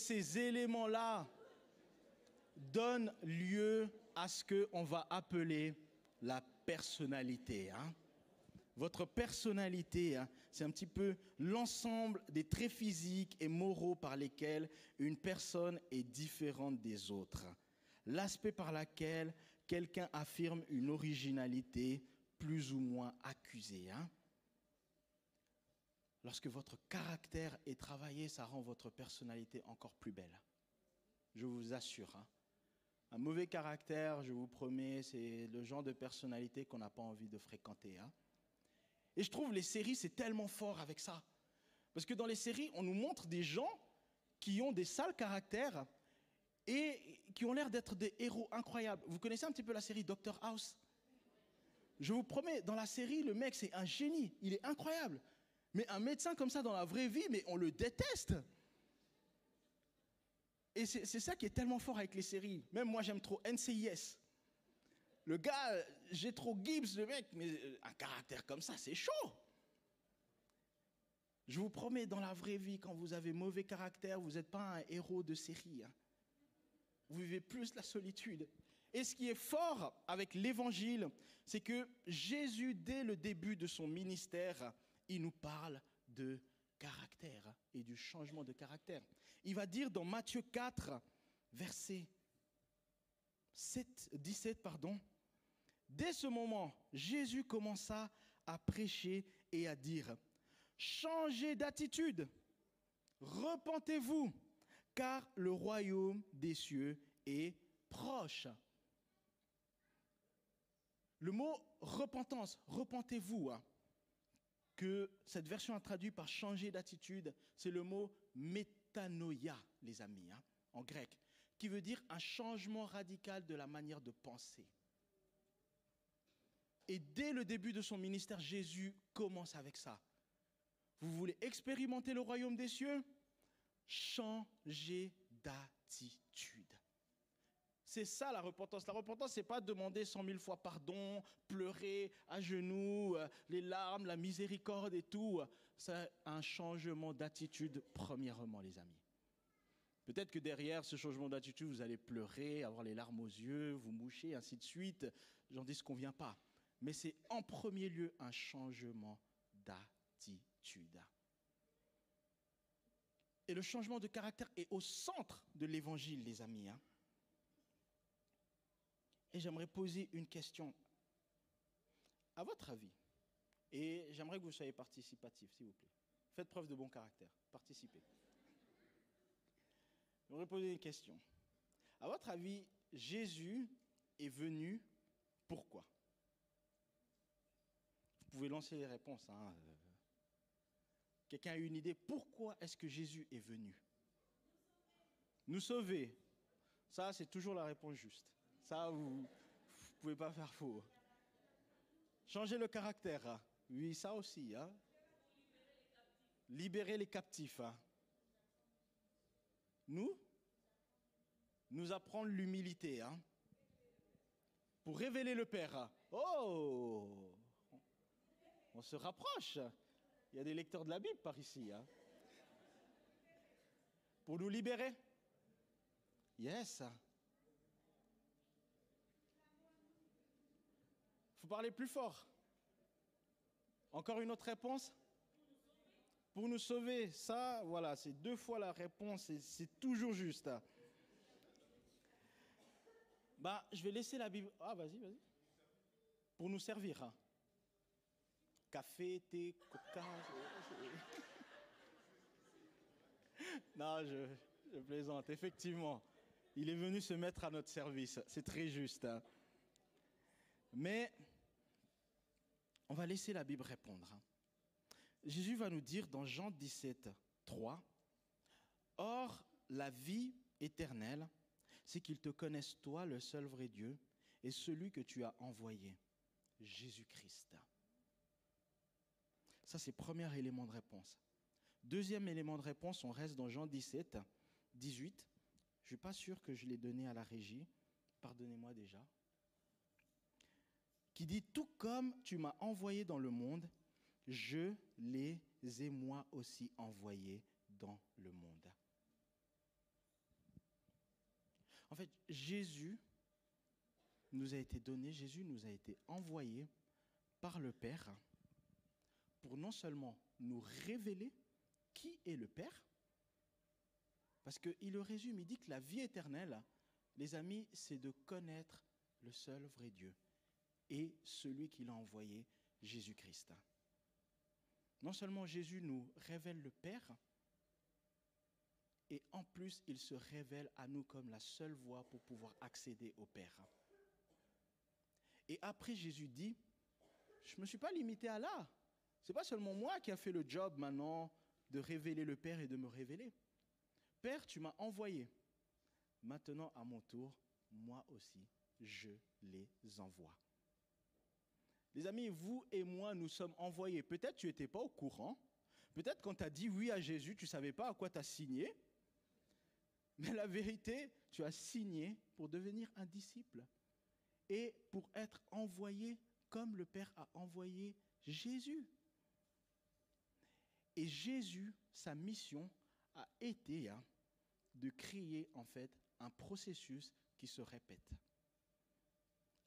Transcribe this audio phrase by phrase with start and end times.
[0.00, 1.28] ces éléments-là
[2.56, 5.74] donnent lieu à ce qu'on va appeler
[6.22, 7.70] la personnalité.
[7.70, 7.94] Hein.
[8.76, 14.68] Votre personnalité, hein, c'est un petit peu l'ensemble des traits physiques et moraux par lesquels
[14.98, 17.46] une personne est différente des autres.
[18.06, 19.34] L'aspect par lequel
[19.66, 22.02] quelqu'un affirme une originalité
[22.38, 23.90] plus ou moins accusée.
[23.90, 24.08] Hein.
[26.22, 30.38] Lorsque votre caractère est travaillé, ça rend votre personnalité encore plus belle.
[31.34, 32.14] Je vous assure.
[32.14, 32.26] Hein.
[33.12, 37.28] Un mauvais caractère, je vous promets, c'est le genre de personnalité qu'on n'a pas envie
[37.28, 37.98] de fréquenter.
[37.98, 38.12] Hein.
[39.16, 41.22] Et je trouve les séries, c'est tellement fort avec ça.
[41.94, 43.80] Parce que dans les séries, on nous montre des gens
[44.38, 45.86] qui ont des sales caractères
[46.66, 49.02] et qui ont l'air d'être des héros incroyables.
[49.08, 50.76] Vous connaissez un petit peu la série Doctor House?
[51.98, 54.32] Je vous promets, dans la série, le mec, c'est un génie.
[54.40, 55.20] Il est incroyable.
[55.74, 58.34] Mais un médecin comme ça dans la vraie vie, mais on le déteste.
[60.74, 62.64] Et c'est ça qui est tellement fort avec les séries.
[62.72, 64.16] Même moi, j'aime trop NCIS.
[65.24, 69.32] Le gars, j'ai trop Gibbs, le mec, mais euh, un caractère comme ça, c'est chaud.
[71.46, 74.78] Je vous promets, dans la vraie vie, quand vous avez mauvais caractère, vous n'êtes pas
[74.78, 75.82] un héros de série.
[75.84, 75.92] Hein.
[77.08, 78.48] Vous vivez plus la solitude.
[78.92, 81.10] Et ce qui est fort avec l'évangile,
[81.44, 84.72] c'est que Jésus, dès le début de son ministère,
[85.10, 86.40] il nous parle de
[86.78, 89.02] caractère et du changement de caractère.
[89.42, 91.02] Il va dire dans Matthieu 4,
[91.52, 92.08] verset
[93.54, 94.98] 7, 17, pardon,
[95.88, 98.08] Dès ce moment, Jésus commença
[98.46, 100.16] à prêcher et à dire,
[100.78, 102.28] changez d'attitude,
[103.20, 104.32] repentez-vous,
[104.94, 107.56] car le royaume des cieux est
[107.88, 108.46] proche.
[111.18, 113.60] Le mot repentance, repentez-vous, hein,
[114.80, 120.42] que cette version a traduit par changer d'attitude, c'est le mot métanoïa, les amis, hein,
[120.72, 121.18] en grec,
[121.58, 124.66] qui veut dire un changement radical de la manière de penser.
[126.88, 130.00] Et dès le début de son ministère, Jésus commence avec ça.
[131.02, 133.04] Vous voulez expérimenter le royaume des cieux?
[133.86, 135.12] Changez
[135.44, 136.69] d'attitude.
[137.90, 138.86] C'est ça la repentance.
[138.86, 144.06] La repentance, c'est pas demander cent mille fois pardon, pleurer à genoux, euh, les larmes,
[144.06, 145.40] la miséricorde et tout.
[145.74, 149.02] C'est un changement d'attitude, premièrement, les amis.
[150.04, 153.90] Peut-être que derrière ce changement d'attitude, vous allez pleurer, avoir les larmes aux yeux, vous
[153.90, 155.04] moucher, ainsi de suite.
[155.50, 156.38] J'en dis ce qu'on vient pas.
[156.82, 159.18] Mais c'est en premier lieu un changement
[159.64, 161.00] d'attitude.
[163.48, 166.68] Et le changement de caractère est au centre de l'évangile, les amis.
[166.68, 166.80] Hein.
[169.32, 170.74] Et j'aimerais poser une question.
[172.36, 172.90] À votre avis,
[173.72, 175.88] et j'aimerais que vous soyez participatif, s'il vous plaît.
[176.32, 177.30] Faites preuve de bon caractère.
[177.50, 178.02] Participez.
[180.28, 181.18] J'aimerais poser une question.
[182.00, 183.68] À votre avis, Jésus
[184.18, 184.82] est venu
[185.46, 185.84] pourquoi?
[188.20, 189.28] Vous pouvez lancer les réponses.
[189.28, 189.54] Hein.
[191.28, 193.74] Quelqu'un a une idée Pourquoi est-ce que Jésus est venu?
[195.46, 196.16] Nous sauver.
[196.90, 198.26] Ça, c'est toujours la réponse juste.
[198.70, 199.26] Ça, vous ne
[200.00, 200.80] pouvez pas faire faux.
[202.24, 203.26] Changer le caractère.
[203.26, 203.40] Hein.
[203.68, 204.54] Oui, ça aussi.
[204.54, 204.70] Hein.
[206.50, 207.58] Libérer les captifs.
[207.58, 207.76] Hein.
[209.88, 210.16] Nous
[211.72, 213.00] Nous apprendre l'humilité.
[213.00, 213.20] Hein.
[214.84, 215.90] Pour révéler le Père.
[216.12, 217.08] Oh
[218.72, 219.58] On se rapproche.
[220.32, 221.72] Il y a des lecteurs de la Bible par ici.
[221.72, 221.84] Hein.
[224.24, 224.94] Pour nous libérer?
[226.38, 226.84] Yes.
[231.50, 232.28] Parler plus fort.
[233.92, 234.94] Encore une autre réponse
[236.32, 240.48] Pour nous sauver, ça, voilà, c'est deux fois la réponse et c'est toujours juste.
[243.36, 244.52] Bah, je vais laisser la Bible.
[244.60, 245.18] Ah, vas-y, vas-y.
[246.36, 247.02] Pour nous servir.
[247.02, 247.12] Hein.
[248.70, 250.02] Café, thé, coca.
[253.74, 254.28] non, je,
[254.82, 255.28] plaisante.
[255.30, 256.00] Effectivement,
[256.54, 258.20] il est venu se mettre à notre service.
[258.28, 259.04] C'est très juste.
[259.04, 259.20] Hein.
[260.72, 261.12] Mais
[262.90, 264.12] on va laisser la Bible répondre.
[264.12, 264.20] Hein.
[265.22, 267.08] Jésus va nous dire dans Jean 17,
[267.44, 267.82] 3,
[268.98, 271.28] Or, la vie éternelle,
[271.84, 273.96] c'est qu'ils te connaissent toi, le seul vrai Dieu,
[274.42, 275.96] et celui que tu as envoyé,
[276.60, 277.56] Jésus-Christ.
[279.64, 281.22] Ça, c'est premier élément de réponse.
[281.84, 284.18] Deuxième élément de réponse, on reste dans Jean 17,
[284.74, 285.28] 18.
[285.78, 287.68] Je ne suis pas sûr que je l'ai donné à la régie.
[288.20, 289.00] Pardonnez-moi déjà
[291.20, 293.68] qui dit, tout comme tu m'as envoyé dans le monde,
[294.26, 297.42] je les ai moi aussi envoyés
[297.78, 298.72] dans le monde.
[301.90, 302.98] En fait, Jésus
[304.32, 306.70] nous a été donné, Jésus nous a été envoyé
[307.38, 308.16] par le Père
[309.42, 311.34] pour non seulement nous révéler
[311.92, 312.82] qui est le Père,
[314.42, 316.62] parce qu'il le résume, il dit que la vie éternelle,
[317.18, 318.80] les amis, c'est de connaître
[319.20, 320.14] le seul vrai Dieu
[320.90, 322.46] et celui qui l'a envoyé,
[322.82, 323.52] Jésus-Christ.
[325.02, 327.16] Non seulement Jésus nous révèle le Père,
[329.08, 333.12] et en plus il se révèle à nous comme la seule voie pour pouvoir accéder
[333.16, 333.56] au Père.
[335.48, 336.56] Et après Jésus dit,
[337.44, 338.68] je ne me suis pas limité à là.
[339.22, 341.32] Ce n'est pas seulement moi qui a fait le job maintenant
[341.70, 343.32] de révéler le Père et de me révéler.
[344.20, 345.28] Père, tu m'as envoyé.
[346.22, 347.34] Maintenant, à mon tour,
[347.70, 348.46] moi aussi,
[348.80, 349.10] je
[349.42, 350.36] les envoie.
[351.94, 354.02] Les amis, vous et moi, nous sommes envoyés.
[354.02, 355.38] Peut-être tu n'étais pas au courant.
[355.94, 358.18] Peut-être quand tu as dit oui à Jésus, tu ne savais pas à quoi tu
[358.18, 358.72] as signé.
[360.18, 363.64] Mais la vérité, tu as signé pour devenir un disciple
[364.48, 367.96] et pour être envoyé comme le Père a envoyé
[368.26, 368.86] Jésus.
[370.96, 372.68] Et Jésus, sa mission
[373.14, 374.04] a été hein,
[374.74, 378.10] de créer en fait un processus qui se répète.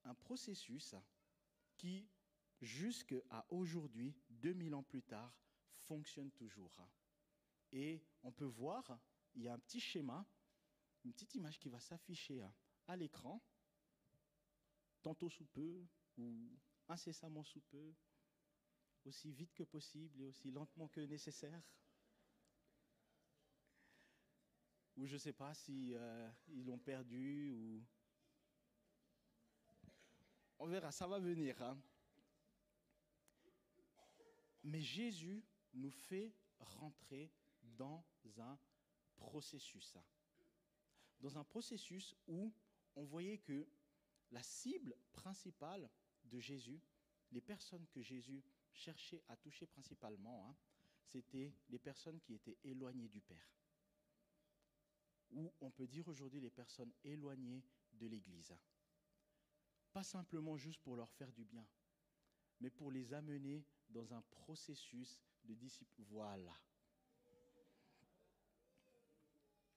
[0.03, 0.95] Un processus
[1.77, 2.07] qui,
[2.63, 5.37] jusqu'à aujourd'hui, 2000 ans plus tard,
[5.75, 6.81] fonctionne toujours.
[7.71, 8.99] Et on peut voir,
[9.35, 10.25] il y a un petit schéma,
[11.03, 12.43] une petite image qui va s'afficher
[12.87, 13.41] à l'écran,
[15.01, 15.85] tantôt sous peu
[16.17, 16.49] ou
[16.87, 17.93] incessamment sous peu,
[19.05, 21.61] aussi vite que possible et aussi lentement que nécessaire.
[24.95, 27.83] Ou je ne sais pas si euh, ils l'ont perdu ou
[30.59, 31.61] on verra, ça va venir.
[31.61, 31.77] Hein.
[34.63, 35.43] Mais Jésus
[35.73, 37.31] nous fait rentrer
[37.61, 38.05] dans
[38.37, 38.57] un
[39.15, 39.97] processus.
[41.19, 42.53] Dans un processus où
[42.95, 43.67] on voyait que
[44.31, 45.89] la cible principale
[46.25, 46.81] de Jésus,
[47.31, 50.55] les personnes que Jésus cherchait à toucher principalement, hein,
[51.03, 53.53] c'était les personnes qui étaient éloignées du Père.
[55.31, 57.63] Ou on peut dire aujourd'hui les personnes éloignées
[57.93, 58.55] de l'Église
[59.93, 61.65] pas simplement juste pour leur faire du bien,
[62.59, 63.63] mais pour les amener
[63.93, 66.01] dans un processus de disciples.
[66.09, 66.59] Voilà.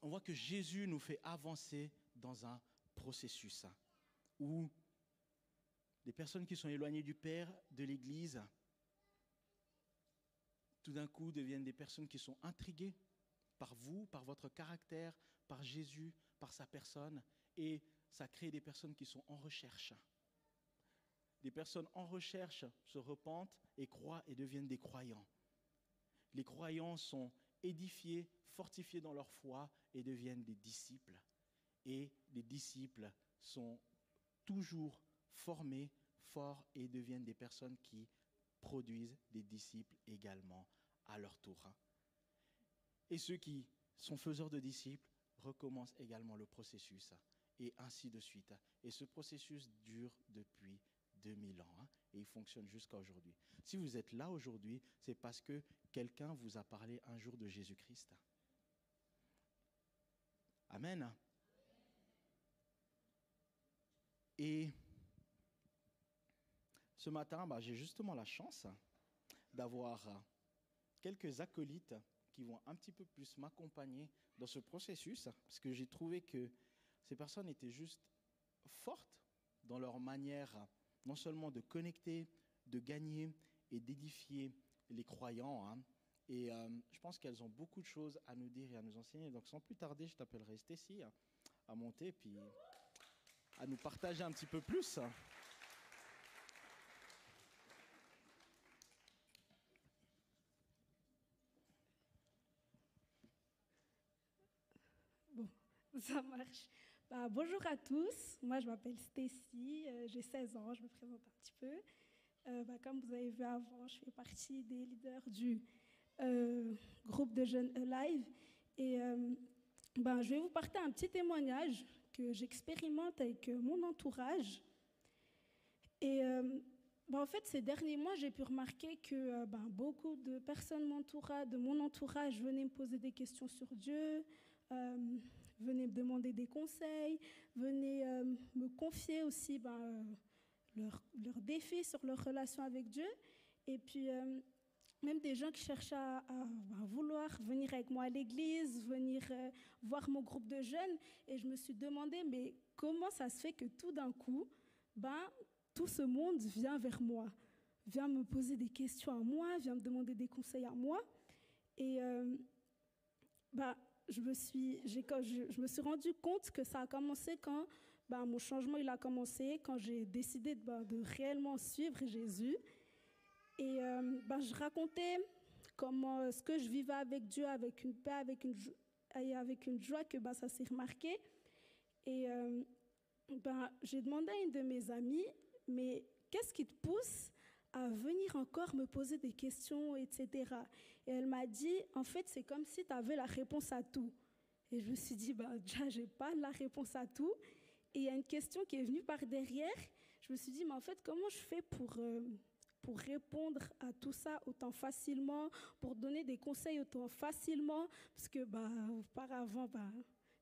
[0.03, 2.61] On voit que Jésus nous fait avancer dans un
[2.95, 3.75] processus hein,
[4.39, 4.71] où
[6.05, 8.43] les personnes qui sont éloignées du Père, de l'Église,
[10.83, 12.95] tout d'un coup deviennent des personnes qui sont intriguées
[13.59, 15.13] par vous, par votre caractère,
[15.49, 17.23] par Jésus, par sa personne,
[17.57, 19.95] et ça crée des personnes qui sont en recherche.
[21.47, 25.25] Les personnes en recherche se repentent et croient et deviennent des croyants.
[26.35, 27.31] Les croyants sont
[27.63, 31.17] édifiés, fortifiés dans leur foi et deviennent des disciples.
[31.85, 33.79] Et les disciples sont
[34.45, 35.01] toujours
[35.31, 38.09] formés, forts et deviennent des personnes qui
[38.59, 40.67] produisent des disciples également
[41.05, 41.71] à leur tour.
[43.09, 43.69] Et ceux qui
[43.99, 45.09] sont faiseurs de disciples
[45.45, 47.15] recommencent également le processus
[47.61, 48.53] et ainsi de suite.
[48.83, 50.81] Et ce processus dure depuis
[51.27, 53.35] 2000 ans hein, et il fonctionne jusqu'à aujourd'hui.
[53.63, 57.49] Si vous êtes là aujourd'hui, c'est parce que quelqu'un vous a parlé un jour de
[57.49, 58.15] Jésus-Christ.
[60.71, 61.13] Amen.
[64.39, 64.71] Et
[66.97, 68.67] ce matin, bah, j'ai justement la chance
[69.53, 70.01] d'avoir
[71.01, 71.95] quelques acolytes
[72.31, 76.51] qui vont un petit peu plus m'accompagner dans ce processus, parce que j'ai trouvé que
[77.03, 78.07] ces personnes étaient juste
[78.67, 79.17] fortes
[79.63, 80.55] dans leur manière
[81.07, 82.29] non seulement de connecter,
[82.67, 83.33] de gagner
[83.71, 84.53] et d'édifier
[84.91, 85.67] les croyants.
[85.69, 85.79] Hein.
[86.29, 88.97] Et euh, je pense qu'elles ont beaucoup de choses à nous dire et à nous
[88.99, 89.31] enseigner.
[89.31, 91.13] Donc sans plus tarder, je t'appellerai Stécie hein,
[91.69, 92.37] à monter puis
[93.59, 94.99] à nous partager un petit peu plus.
[105.33, 105.49] Bon,
[106.01, 106.69] ça marche.
[107.09, 111.21] Bah, bonjour à tous, moi je m'appelle Stacy, euh, j'ai 16 ans, je me présente
[111.25, 111.71] un petit peu.
[112.49, 115.63] Euh, bah, comme vous avez vu avant, je fais partie des leaders du
[116.21, 116.75] euh,
[117.07, 118.27] groupe de jeunes Alive.
[118.77, 118.99] Et
[119.97, 124.61] bah, je vais vous partager un petit témoignage que j'expérimente avec mon entourage.
[126.01, 126.23] Et
[127.13, 132.43] en fait, ces derniers mois, j'ai pu remarquer que beaucoup de personnes de mon entourage
[132.43, 134.27] venaient me poser des questions sur Dieu,
[135.61, 137.19] venez me demander des conseils,
[137.55, 140.05] venez euh, me confier aussi ben,
[140.77, 143.09] leurs leur défis sur leur relation avec Dieu.
[143.67, 144.41] Et puis, euh,
[145.03, 146.23] même des gens qui cherchent à,
[146.87, 149.51] vouloir venir avec moi à l'église, venir euh,
[149.83, 150.97] voir mon groupe de jeunes.
[151.27, 154.49] Et je me suis demandé, mais comment ça se fait que tout d'un coup,
[154.95, 155.31] ben,
[155.75, 157.27] tout ce monde vient vers moi,
[157.87, 161.01] vient me poser des questions à moi, vient me demander des conseils à moi.
[161.77, 162.37] Et euh,
[163.53, 163.77] ben,
[164.09, 165.01] je, me suis, je,
[165.51, 167.67] je, me suis rendu compte que ça a commencé quand
[168.09, 172.57] ben, mon changement il a commencé, quand j'ai décidé de, ben, de réellement suivre Jésus.
[173.59, 175.19] Et euh, ben, je racontais
[175.77, 178.57] comment euh, ce que je vivais avec Dieu, avec une paix, avec une,
[179.35, 181.19] avec une joie, que ben, ça s'est remarqué.
[182.07, 182.63] Et euh,
[183.29, 185.27] ben, j'ai demandé à une de mes amies,
[185.67, 187.33] mais qu'est-ce qui te pousse
[187.77, 190.29] à venir encore me poser des questions, etc.
[191.07, 194.11] Et elle m'a dit, en fait, c'est comme si tu avais la réponse à tout.
[194.73, 197.35] Et je me suis dit, bah, déjà, je n'ai pas la réponse à tout.
[197.93, 199.77] Et il y a une question qui est venue par derrière.
[200.23, 201.95] Je me suis dit, mais en fait, comment je fais pour,
[202.83, 208.45] pour répondre à tout ça autant facilement, pour donner des conseils autant facilement, parce que
[208.45, 209.93] bah, auparavant, bah,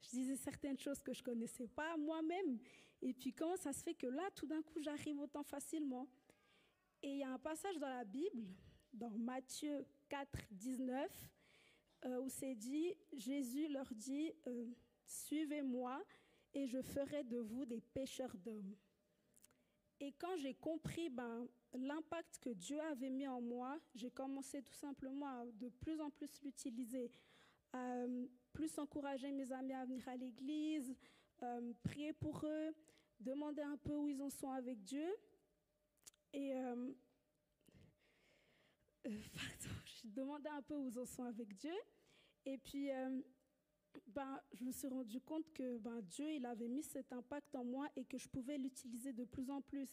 [0.02, 2.58] je disais certaines choses que je connaissais pas moi-même.
[3.02, 6.08] Et puis comment ça se fait que là, tout d'un coup, j'arrive autant facilement?
[7.04, 8.46] Et il y a un passage dans la Bible,
[8.94, 11.28] dans Matthieu 4, 19,
[12.06, 14.72] euh, où c'est dit, Jésus leur dit, euh,
[15.04, 16.02] suivez-moi
[16.54, 18.74] et je ferai de vous des pêcheurs d'hommes.
[20.00, 24.72] Et quand j'ai compris ben, l'impact que Dieu avait mis en moi, j'ai commencé tout
[24.72, 27.10] simplement à de plus en plus l'utiliser,
[27.74, 30.96] à euh, plus encourager mes amis à venir à l'église,
[31.82, 32.74] prier pour eux,
[33.20, 35.14] demander un peu où ils en sont avec Dieu.
[36.34, 36.92] Et euh,
[39.04, 41.74] pardon, je demandais un peu où en sont avec Dieu.
[42.44, 42.90] Et puis,
[44.08, 47.64] ben, je me suis rendu compte que ben, Dieu il avait mis cet impact en
[47.64, 49.88] moi et que je pouvais l'utiliser de plus en plus.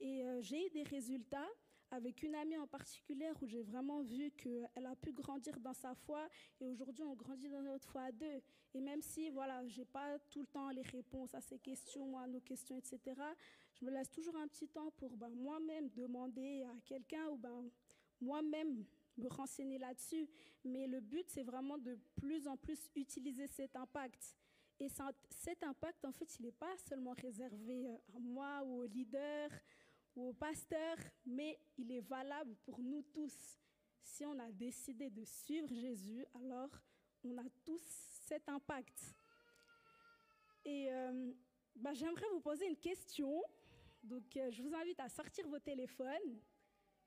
[0.00, 1.48] Et euh, j'ai eu des résultats
[1.90, 5.94] avec une amie en particulier où j'ai vraiment vu qu'elle a pu grandir dans sa
[5.94, 6.28] foi
[6.60, 8.42] et aujourd'hui on grandit dans notre foi à deux.
[8.74, 12.26] Et même si voilà, j'ai pas tout le temps les réponses à ces questions, à
[12.26, 13.00] nos questions, etc.,
[13.74, 17.70] je me laisse toujours un petit temps pour ben, moi-même demander à quelqu'un ou ben,
[18.20, 18.84] moi-même
[19.16, 20.28] me renseigner là-dessus.
[20.64, 24.36] Mais le but, c'est vraiment de plus en plus utiliser cet impact.
[24.80, 24.88] Et
[25.30, 29.50] cet impact, en fait, il n'est pas seulement réservé euh, à moi ou aux leaders
[30.18, 33.58] ou aux pasteurs, mais il est valable pour nous tous.
[34.02, 36.70] Si on a décidé de suivre Jésus, alors
[37.22, 37.82] on a tous
[38.26, 39.14] cet impact.
[40.64, 41.32] Et euh,
[41.76, 43.42] bah, j'aimerais vous poser une question.
[44.02, 46.40] Donc, euh, je vous invite à sortir vos téléphones.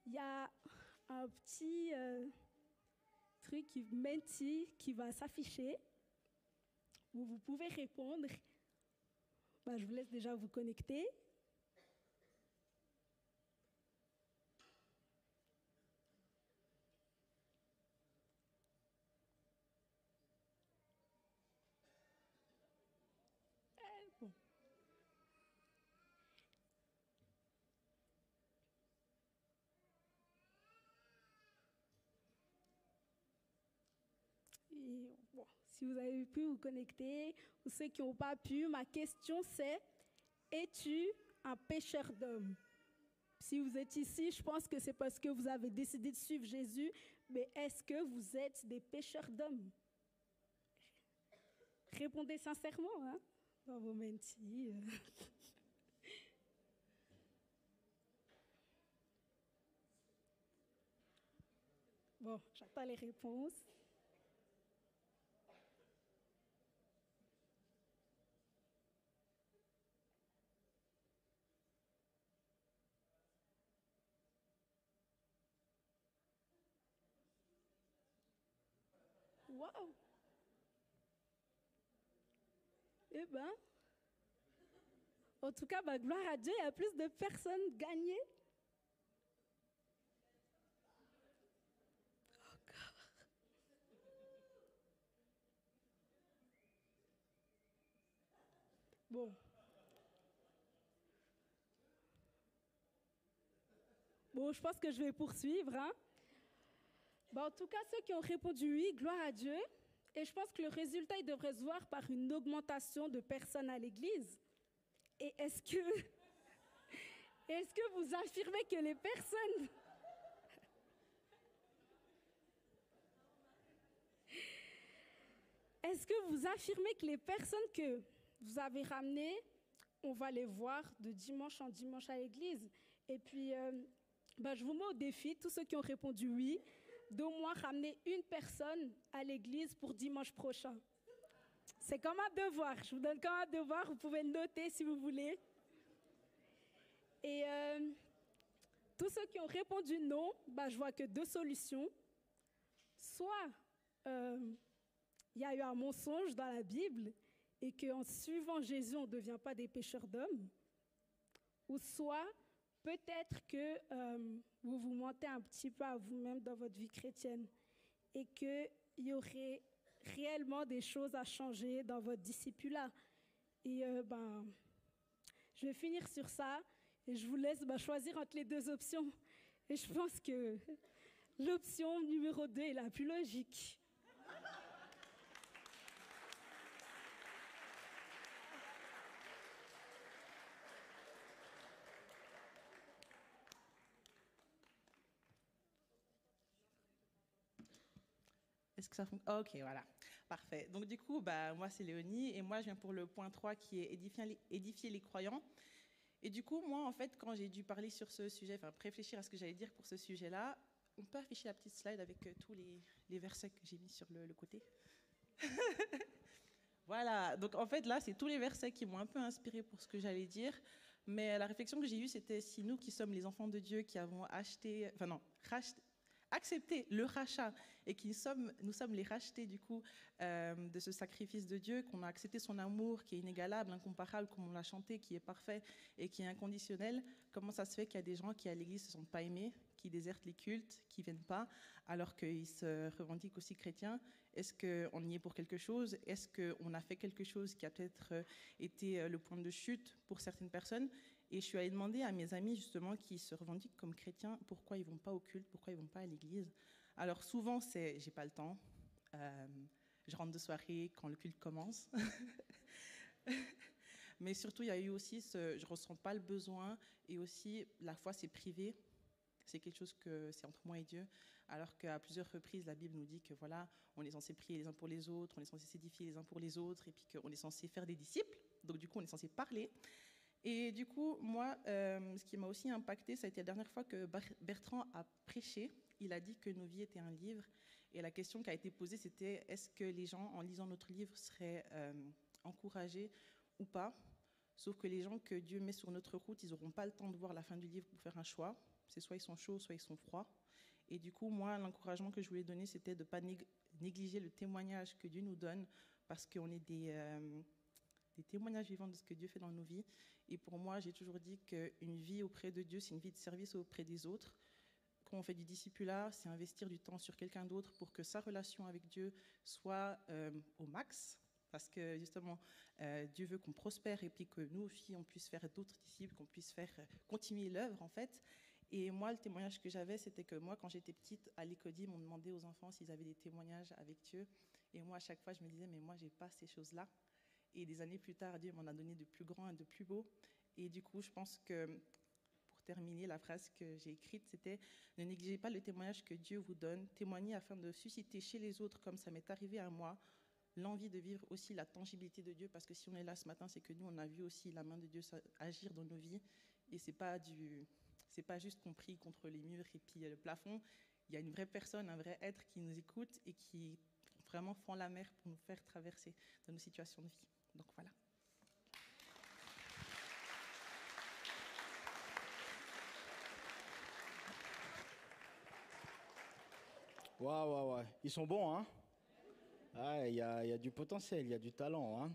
[0.05, 0.49] Il y a
[1.09, 2.25] un petit euh,
[3.43, 5.77] truc qui, menti qui va s'afficher
[7.13, 8.27] vous pouvez répondre.
[9.65, 11.05] Bah, je vous laisse déjà vous connecter.
[35.69, 39.79] Si vous avez pu vous connecter, ou ceux qui n'ont pas pu, ma question c'est,
[40.51, 41.07] es-tu
[41.43, 42.55] un pêcheur d'hommes
[43.39, 46.45] Si vous êtes ici, je pense que c'est parce que vous avez décidé de suivre
[46.45, 46.91] Jésus,
[47.29, 49.71] mais est-ce que vous êtes des pêcheurs d'hommes?
[51.93, 53.19] Répondez sincèrement, hein,
[53.65, 54.73] dans vos mentis.
[62.21, 63.65] Bon, j'attends les réponses.
[79.49, 79.93] Waouh
[83.29, 83.51] Bien,
[85.41, 88.21] en tout cas, gloire à Dieu, il y a plus de personnes gagnées.
[99.09, 99.35] Bon.
[104.33, 105.75] Bon, je pense que je vais poursuivre.
[105.75, 105.91] Hein.
[107.35, 109.57] En tout cas, ceux qui ont répondu oui, gloire à Dieu.
[110.15, 113.69] Et je pense que le résultat, il devrait se voir par une augmentation de personnes
[113.69, 114.37] à l'église.
[115.19, 115.77] Et est-ce que,
[117.47, 119.67] est-ce que vous affirmez que les personnes...
[125.83, 128.03] Est-ce que vous affirmez que les personnes que
[128.39, 129.35] vous avez ramenées,
[130.03, 132.69] on va les voir de dimanche en dimanche à l'église?
[133.09, 133.71] Et puis, euh,
[134.37, 136.59] bah, je vous mets au défi, tous ceux qui ont répondu oui,
[137.11, 140.75] d'au moins ramener une personne à l'église pour dimanche prochain.
[141.79, 142.75] C'est comme un devoir.
[142.83, 143.85] Je vous donne comme un devoir.
[143.87, 145.39] Vous pouvez le noter si vous voulez.
[147.23, 147.91] Et euh,
[148.97, 151.89] tous ceux qui ont répondu non, bah, je vois que deux solutions.
[152.99, 153.49] Soit
[154.07, 154.53] euh,
[155.35, 157.13] il y a eu un mensonge dans la Bible
[157.61, 160.49] et qu'en suivant Jésus, on ne devient pas des pécheurs d'hommes.
[161.67, 162.27] Ou soit
[162.83, 167.47] peut-être que euh, vous vous mentez un petit peu à vous-même dans votre vie chrétienne
[168.13, 169.61] et qu'il y aurait
[170.15, 172.89] réellement des choses à changer dans votre discipulat.
[173.63, 174.45] Et euh, ben,
[175.55, 176.59] je vais finir sur ça
[177.07, 179.11] et je vous laisse ben, choisir entre les deux options.
[179.69, 180.57] Et je pense que
[181.39, 183.80] l'option numéro 2 est la plus logique.
[198.81, 199.83] Est-ce que ça fonctionne Ok, voilà.
[200.27, 200.67] Parfait.
[200.71, 203.55] Donc du coup, bah, moi c'est Léonie et moi je viens pour le point 3
[203.55, 203.93] qui est
[204.49, 205.43] édifier, les croyants.
[206.23, 209.19] Et du coup, moi en fait, quand j'ai dû parler sur ce sujet, enfin réfléchir
[209.19, 210.57] à ce que j'allais dire pour ce sujet-là,
[210.97, 213.89] on peut afficher la petite slide avec euh, tous les, les, versets que j'ai mis
[213.89, 214.63] sur le, le côté?
[216.87, 219.79] voilà, donc en fait là, c'est tous les versets qui m'ont un peu inspiré pour
[219.79, 220.53] ce que j'allais dire.
[221.07, 223.81] Mais la réflexion que j'ai eue, c'était si nous qui sommes les enfants de Dieu,
[223.81, 225.81] qui avons acheté, enfin non, racheté,
[226.31, 227.53] accepté le rachat
[227.85, 229.81] et qui nous sommes les rachetés du coup
[230.21, 234.27] euh, de ce sacrifice de Dieu, qu'on a accepté son amour qui est inégalable, incomparable,
[234.27, 235.61] comme on l'a chanté, qui est parfait
[235.97, 238.55] et qui est inconditionnel, comment ça se fait qu'il y a des gens qui à
[238.55, 241.47] l'église ne se sont pas aimés, qui désertent les cultes, qui viennent pas,
[241.87, 243.99] alors qu'ils se revendiquent aussi chrétiens?
[244.33, 245.97] Est-ce qu'on y est pour quelque chose?
[246.05, 248.23] Est-ce qu'on a fait quelque chose qui a peut-être euh,
[248.59, 250.89] été euh, le point de chute pour certaines personnes?
[251.31, 254.77] Et je suis allée demander à mes amis justement qui se revendiquent comme chrétiens pourquoi
[254.77, 256.51] ils vont pas au culte, pourquoi ils vont pas à l'église.
[256.97, 258.59] Alors souvent c'est j'ai pas le temps,
[259.13, 259.47] euh,
[260.07, 261.89] je rentre de soirée quand le culte commence.
[264.19, 266.77] Mais surtout il y a eu aussi ce je ressens pas le besoin
[267.07, 268.75] et aussi la foi c'est privé.
[269.43, 271.07] C'est quelque chose que c'est entre moi et Dieu,
[271.47, 274.67] alors qu'à plusieurs reprises la Bible nous dit que voilà, on est censé prier les
[274.67, 277.05] uns pour les autres, on est censé s'édifier les uns pour les autres, et puis
[277.11, 278.37] qu'on est censé faire des disciples.
[278.63, 279.71] Donc du coup on est censé parler.
[280.43, 283.69] Et du coup, moi, euh, ce qui m'a aussi impacté, ça a été la dernière
[283.69, 284.07] fois que
[284.41, 285.71] Bertrand a prêché.
[285.99, 287.43] Il a dit que nos vies étaient un livre.
[287.93, 290.91] Et la question qui a été posée, c'était est-ce que les gens, en lisant notre
[290.91, 291.93] livre, seraient euh,
[292.43, 293.11] encouragés
[293.59, 293.95] ou pas?
[294.55, 297.09] Sauf que les gens que Dieu met sur notre route, ils n'auront pas le temps
[297.09, 298.55] de voir la fin du livre pour faire un choix.
[298.87, 300.27] C'est soit ils sont chauds, soit ils sont froids.
[300.89, 303.21] Et du coup, moi, l'encouragement que je voulais donner, c'était de ne pas
[303.79, 305.65] négliger le témoignage que Dieu nous donne,
[306.07, 307.41] parce qu'on est des, euh,
[308.15, 309.85] des témoignages vivants de ce que Dieu fait dans nos vies.
[310.31, 313.17] Et pour moi, j'ai toujours dit qu'une vie auprès de Dieu, c'est une vie de
[313.17, 314.33] service auprès des autres.
[315.03, 318.21] Quand on fait du discipulat, c'est investir du temps sur quelqu'un d'autre pour que sa
[318.21, 319.13] relation avec Dieu
[319.43, 321.19] soit euh, au max.
[321.51, 322.39] Parce que justement,
[322.79, 326.15] euh, Dieu veut qu'on prospère et puis que nous aussi, on puisse faire d'autres disciples,
[326.15, 328.21] qu'on puisse faire euh, continuer l'œuvre en fait.
[328.71, 331.97] Et moi, le témoignage que j'avais, c'était que moi, quand j'étais petite, à l'écodie, on
[331.97, 334.25] demandait aux enfants s'ils avaient des témoignages avec Dieu.
[334.73, 336.87] Et moi, à chaque fois, je me disais, mais moi, j'ai pas ces choses-là.
[337.55, 339.83] Et des années plus tard, Dieu m'en a donné de plus grands et de plus
[339.83, 340.07] beaux.
[340.57, 341.67] Et du coup, je pense que
[342.51, 344.59] pour terminer, la phrase que j'ai écrite, c'était
[344.97, 348.61] Ne négligez pas le témoignage que Dieu vous donne, témoignez afin de susciter chez les
[348.61, 349.97] autres, comme ça m'est arrivé à moi,
[350.55, 353.27] l'envie de vivre aussi la tangibilité de Dieu, parce que si on est là ce
[353.27, 355.01] matin, c'est que nous, on a vu aussi la main de Dieu
[355.39, 356.21] agir dans nos vies,
[356.69, 357.65] et c'est pas du,
[358.21, 360.61] pas juste compris contre les murs et puis le plafond.
[361.09, 363.77] Il y a une vraie personne, un vrai être qui nous écoute et qui
[364.27, 366.13] vraiment fend la mer pour nous faire traverser
[366.45, 367.40] dans nos situations de vie.
[367.55, 367.89] Donc voilà.
[377.19, 377.85] Waouh, waouh, waouh.
[378.03, 378.65] Ils sont bons, hein?
[380.07, 382.03] Il y, a, y, a, du potentiel, il y a du talent.
[382.03, 382.11] Hein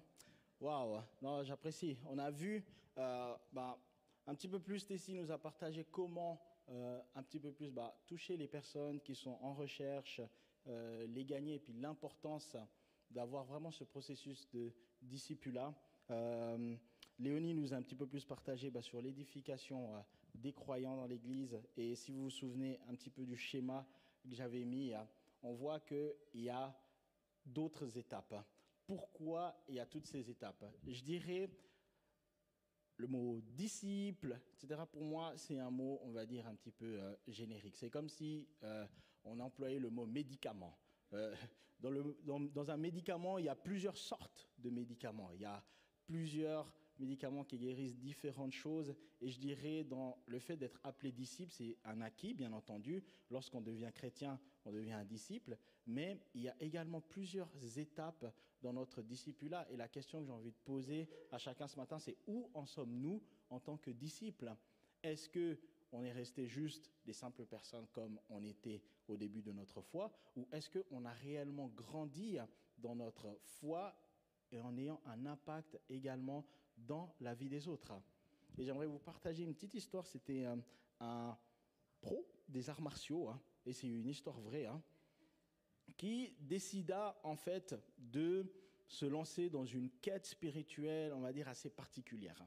[0.61, 1.97] Waouh, non, j'apprécie.
[2.07, 2.65] On a vu
[2.97, 3.79] bah,
[4.27, 7.97] un petit peu plus, Tessie nous a partagé comment euh, un petit peu plus bah,
[8.07, 10.21] toucher les personnes qui sont en recherche,
[10.67, 12.57] euh, les gagner, et puis l'importance
[13.11, 14.73] d'avoir vraiment ce processus de
[15.03, 15.75] discipulat.
[16.11, 16.77] Euh,
[17.19, 20.01] Léonie nous a un petit peu plus partagé bah, sur l'édification euh,
[20.35, 21.59] des croyants dans l'Église.
[21.77, 23.87] Et si vous vous souvenez un petit peu du schéma
[24.29, 25.09] que j'avais mis, hein,
[25.43, 26.77] on voit qu'il y a
[27.45, 28.35] d'autres étapes.
[28.87, 30.65] Pourquoi il y a toutes ces étapes?
[30.87, 31.51] Je dirais
[32.99, 34.83] le mot disciple, etc.
[34.91, 37.77] Pour moi, c'est un mot, on va dire, un petit peu euh, générique.
[37.77, 38.87] C'est comme si euh,
[39.25, 40.79] on employait le mot médicament.
[41.13, 41.35] Euh,
[41.81, 45.31] dans, un médicament, il y a plusieurs sortes de médicaments.
[45.35, 45.63] Il y a
[46.07, 48.95] plusieurs médicaments qui guérissent différentes choses.
[49.21, 53.03] Et je dirais, dans le fait d'être appelé disciple, c'est un acquis, bien entendu.
[53.31, 55.59] Lorsqu'on devient chrétien, on devient un disciple.
[55.87, 58.27] Mais il y a également plusieurs étapes
[58.63, 59.67] dans notre discipulat.
[59.71, 62.67] Et la question que j'ai envie de poser à chacun ce matin, c'est où en
[62.67, 64.55] sommes-nous en tant que disciples
[65.03, 65.59] Est-ce que
[65.97, 70.13] on est resté juste des simples personnes comme on était au début de notre foi,
[70.37, 72.39] ou est-ce qu'on a réellement grandi
[72.79, 73.97] dans notre foi
[74.53, 76.45] et en ayant un impact également
[76.77, 77.95] dans la vie des autres?
[78.59, 80.59] Et j'aimerais vous partager une petite histoire, c'était un,
[81.01, 81.39] un
[82.01, 84.83] pro des arts martiaux, hein, et c'est une histoire vraie, hein,
[85.97, 88.53] qui décida en fait de
[88.87, 92.47] se lancer dans une quête spirituelle, on va dire, assez particulière.